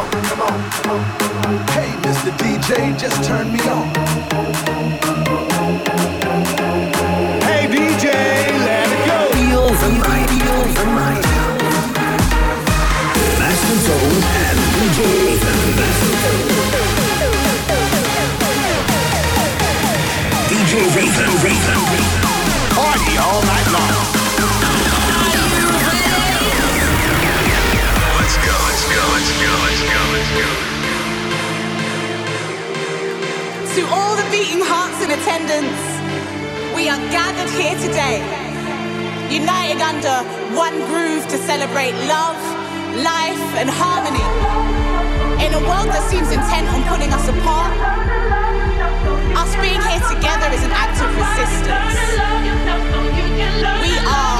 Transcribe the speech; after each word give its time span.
on, 0.00 0.10
come 0.10 0.40
on, 0.40 0.70
come 0.70 0.90
on. 0.90 1.02
Hey, 1.74 1.90
Mr. 2.04 2.30
DJ, 2.40 2.98
just 2.98 3.22
turn 3.24 3.52
me 3.52 3.60
on. 3.68 3.86
Hey, 7.44 7.66
DJ, 7.68 8.06
let 8.66 8.88
it 8.96 9.02
go. 9.08 9.18
Feel 9.36 9.68
the 9.82 9.90
night, 10.04 10.30
feel 10.40 10.62
the 10.78 10.86
night. 11.00 11.24
Master 13.40 13.78
Zone 13.84 14.22
and 14.46 14.58
DJ 14.74 14.98
Ethan. 15.32 15.58
DJ 20.50 20.72
Ethan, 21.04 21.30
Ethan. 21.52 21.80
Party 22.74 23.14
all 23.18 23.42
night 23.42 23.68
long. 23.72 23.99
Let's 29.20 29.36
go, 29.36 29.52
let's 29.68 29.82
go, 29.84 30.00
let's 30.16 30.32
go. 30.40 30.48
To 33.76 33.82
all 33.92 34.16
the 34.16 34.24
beating 34.32 34.64
hearts 34.64 34.98
in 35.04 35.10
attendance, 35.12 35.80
we 36.74 36.88
are 36.88 37.00
gathered 37.12 37.52
here 37.52 37.76
today, 37.76 38.24
united 39.28 39.80
under 39.84 40.24
one 40.56 40.74
groove 40.88 41.28
to 41.28 41.36
celebrate 41.44 41.92
love, 42.08 42.40
life, 43.04 43.44
and 43.60 43.68
harmony. 43.68 44.24
In 45.44 45.52
a 45.52 45.62
world 45.68 45.88
that 45.92 46.04
seems 46.08 46.32
intent 46.32 46.68
on 46.72 46.80
pulling 46.88 47.12
us 47.12 47.28
apart, 47.28 47.72
us 49.36 49.52
being 49.60 49.80
here 49.84 50.02
together 50.08 50.48
is 50.52 50.64
an 50.64 50.72
act 50.72 50.96
of 51.04 51.08
resistance. 51.12 51.96
We 53.84 53.92
are 54.00 54.39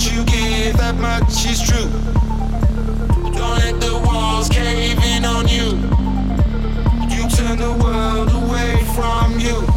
what 0.00 0.12
you 0.14 0.24
give, 0.24 0.76
that 0.78 0.94
much 0.94 1.44
is 1.44 1.60
true. 1.60 1.90
Don't 3.36 3.58
let 3.58 3.78
the 3.80 4.02
walls 4.06 4.48
cave 4.48 4.98
in 5.04 5.26
on 5.26 5.46
you. 5.46 5.76
You 7.14 7.28
turn 7.28 7.58
the 7.58 7.72
world 7.84 8.30
away 8.32 8.82
from 8.94 9.38
you. 9.38 9.69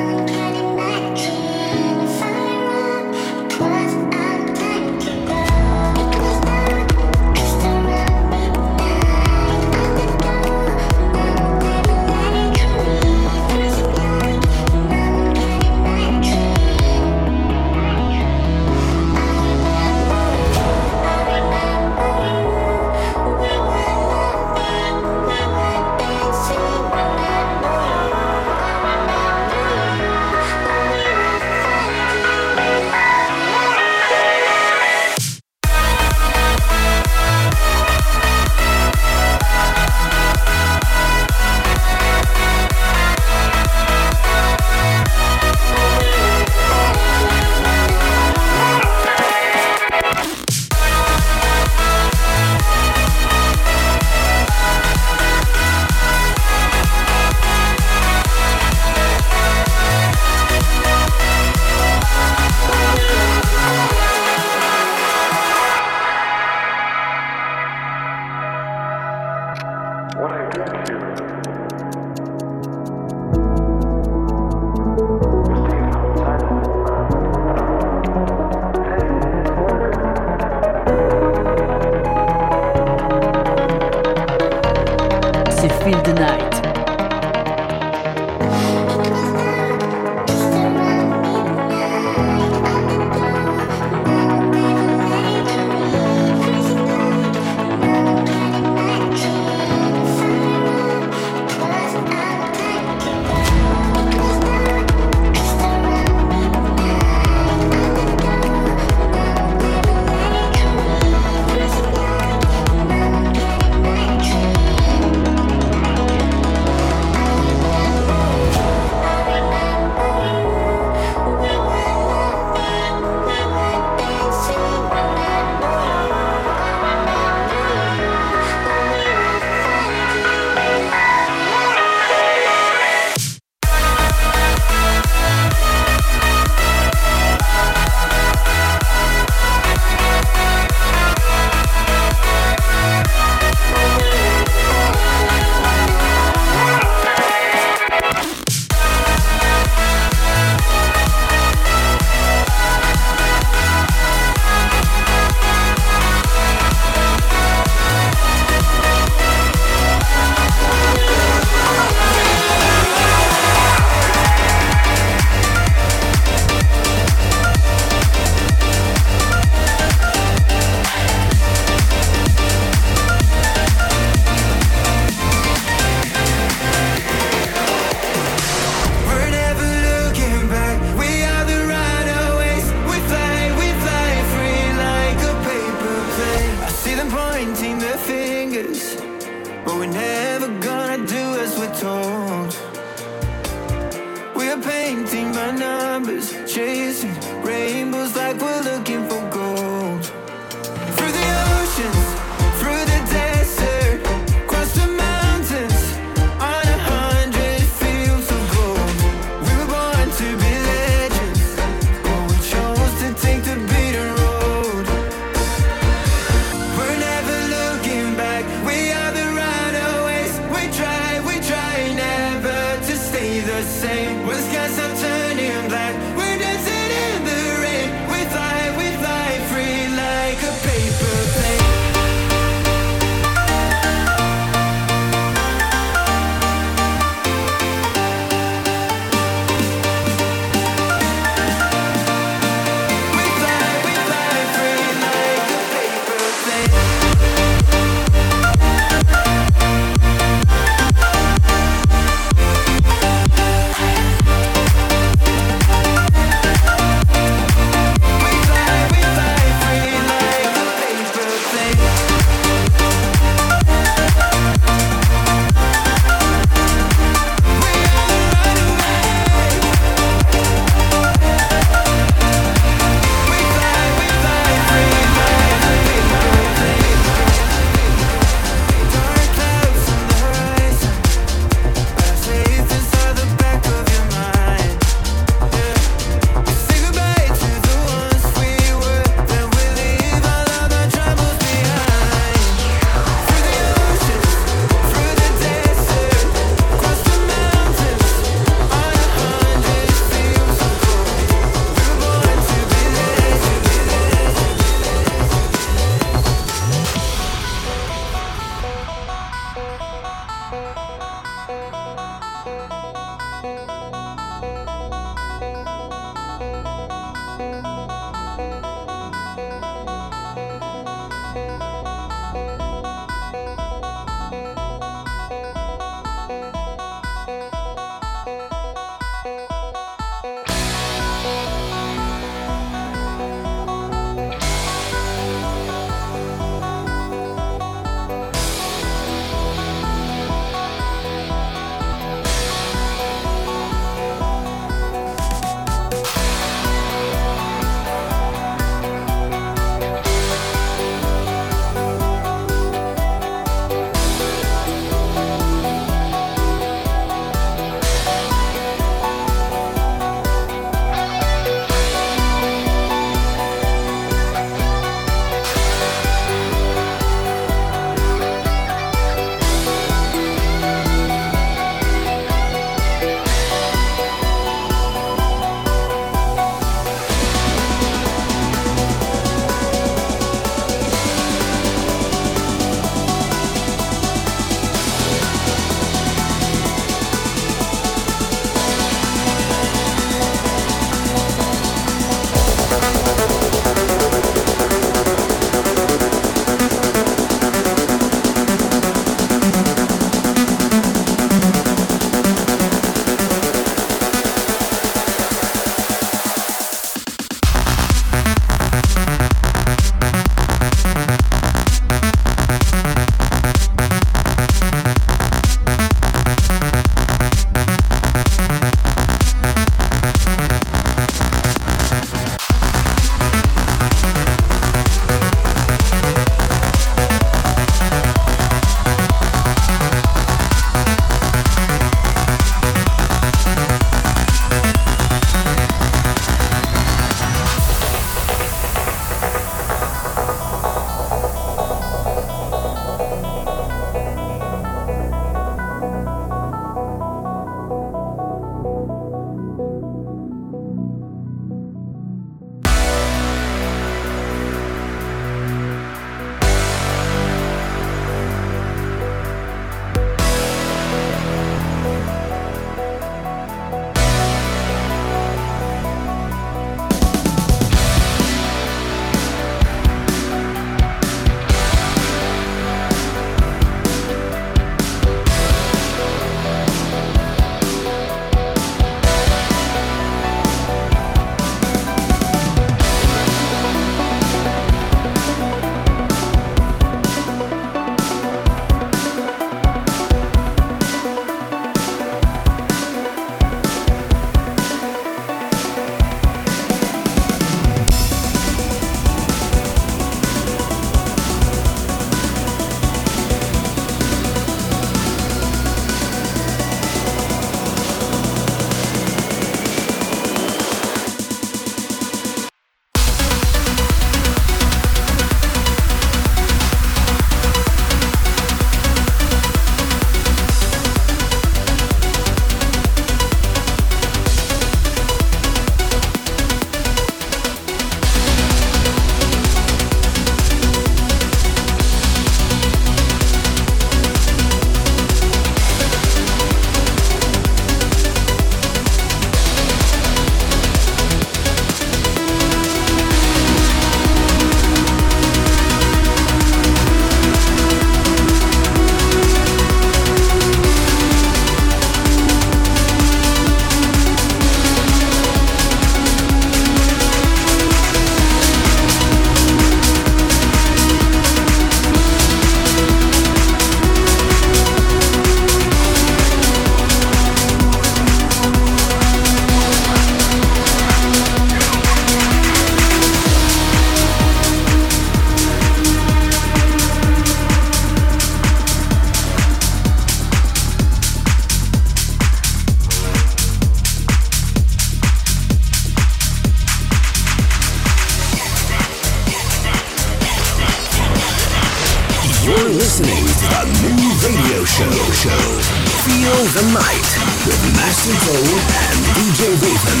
The 596.60 596.72
night 596.72 597.08
with 597.46 597.62
Master 597.74 598.12
Tone 598.12 598.60
and 598.84 598.98
DJ 599.16 599.48
Raven. 599.62 600.00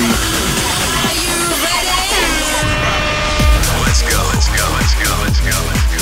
Are 1.00 1.16
you 1.16 1.40
ready? 1.64 2.04
Let's 3.82 4.02
go, 4.02 4.20
let's 4.28 4.48
go, 4.48 4.64
let's 4.76 4.94
go, 4.94 5.10
let's 5.22 5.40
go, 5.40 5.56
let's 5.68 5.84
go. 5.94 5.99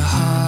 Your 0.00 0.08
heart. 0.08 0.39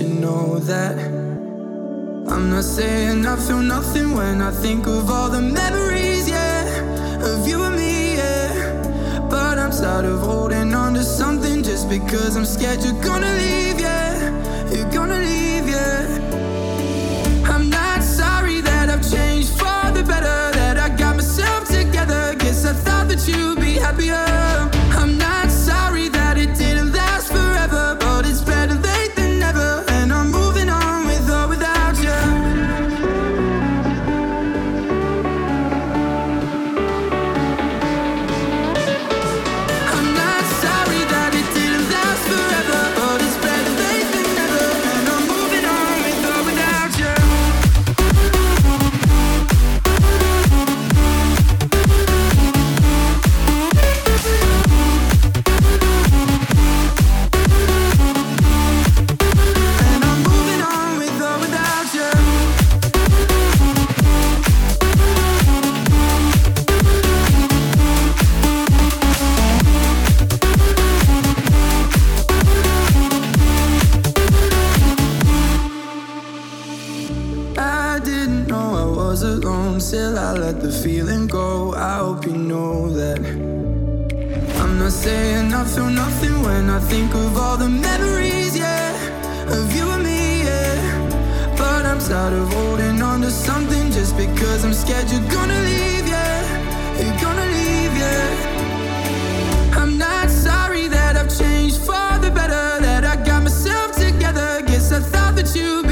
You 0.00 0.08
know 0.08 0.58
that? 0.60 0.96
I'm 2.32 2.48
not 2.48 2.64
saying 2.64 3.26
I 3.26 3.36
feel 3.36 3.60
nothing 3.60 4.14
when 4.14 4.40
I 4.40 4.50
think 4.50 4.86
of 4.86 5.10
all 5.10 5.28
the 5.28 5.42
memories, 5.42 6.26
yeah, 6.26 6.64
of 7.20 7.46
you 7.46 7.62
and 7.62 7.76
me, 7.76 8.14
yeah. 8.16 9.28
But 9.28 9.58
I'm 9.58 9.70
tired 9.70 10.06
of 10.06 10.20
holding 10.20 10.72
on 10.72 10.94
to 10.94 11.02
something 11.02 11.62
just 11.62 11.90
because 11.90 12.34
I'm 12.34 12.46
scared 12.46 12.82
you're 12.82 12.98
gonna 13.02 13.34
leave, 13.34 13.59
I'm 84.90 84.96
saying 84.96 85.54
I 85.54 85.64
feel 85.66 85.88
nothing 85.88 86.42
when 86.42 86.68
I 86.68 86.80
think 86.80 87.14
of 87.14 87.38
all 87.38 87.56
the 87.56 87.68
memories, 87.68 88.58
yeah, 88.58 88.90
of 89.46 89.72
you 89.72 89.88
and 89.88 90.02
me, 90.02 90.42
yeah. 90.42 91.54
But 91.56 91.86
I'm 91.86 92.00
tired 92.00 92.32
of 92.32 92.52
holding 92.52 93.00
on 93.00 93.20
to 93.20 93.30
something 93.30 93.92
just 93.92 94.16
because 94.16 94.64
I'm 94.64 94.74
scared 94.74 95.08
you're 95.08 95.20
gonna 95.30 95.60
leave, 95.60 96.08
yeah. 96.08 96.42
You're 96.98 97.20
gonna 97.22 97.46
leave, 97.58 97.94
yeah. 98.02 99.78
I'm 99.80 99.96
not 99.96 100.28
sorry 100.28 100.88
that 100.88 101.16
I've 101.16 101.30
changed 101.38 101.78
for 101.78 102.18
the 102.18 102.32
better, 102.32 102.80
that 102.82 103.04
I 103.04 103.14
got 103.24 103.44
myself 103.44 103.92
together. 103.92 104.60
Guess 104.66 104.90
I 104.90 104.98
thought 104.98 105.36
that 105.36 105.54
you'd 105.54 105.86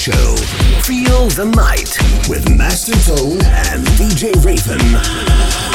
show. 0.00 0.34
Feel 0.82 1.28
the 1.28 1.44
night 1.44 1.98
with 2.26 2.48
Master 2.56 2.94
Tone 3.04 3.38
and 3.44 3.86
DJ 3.98 4.32
Raven. 4.42 5.69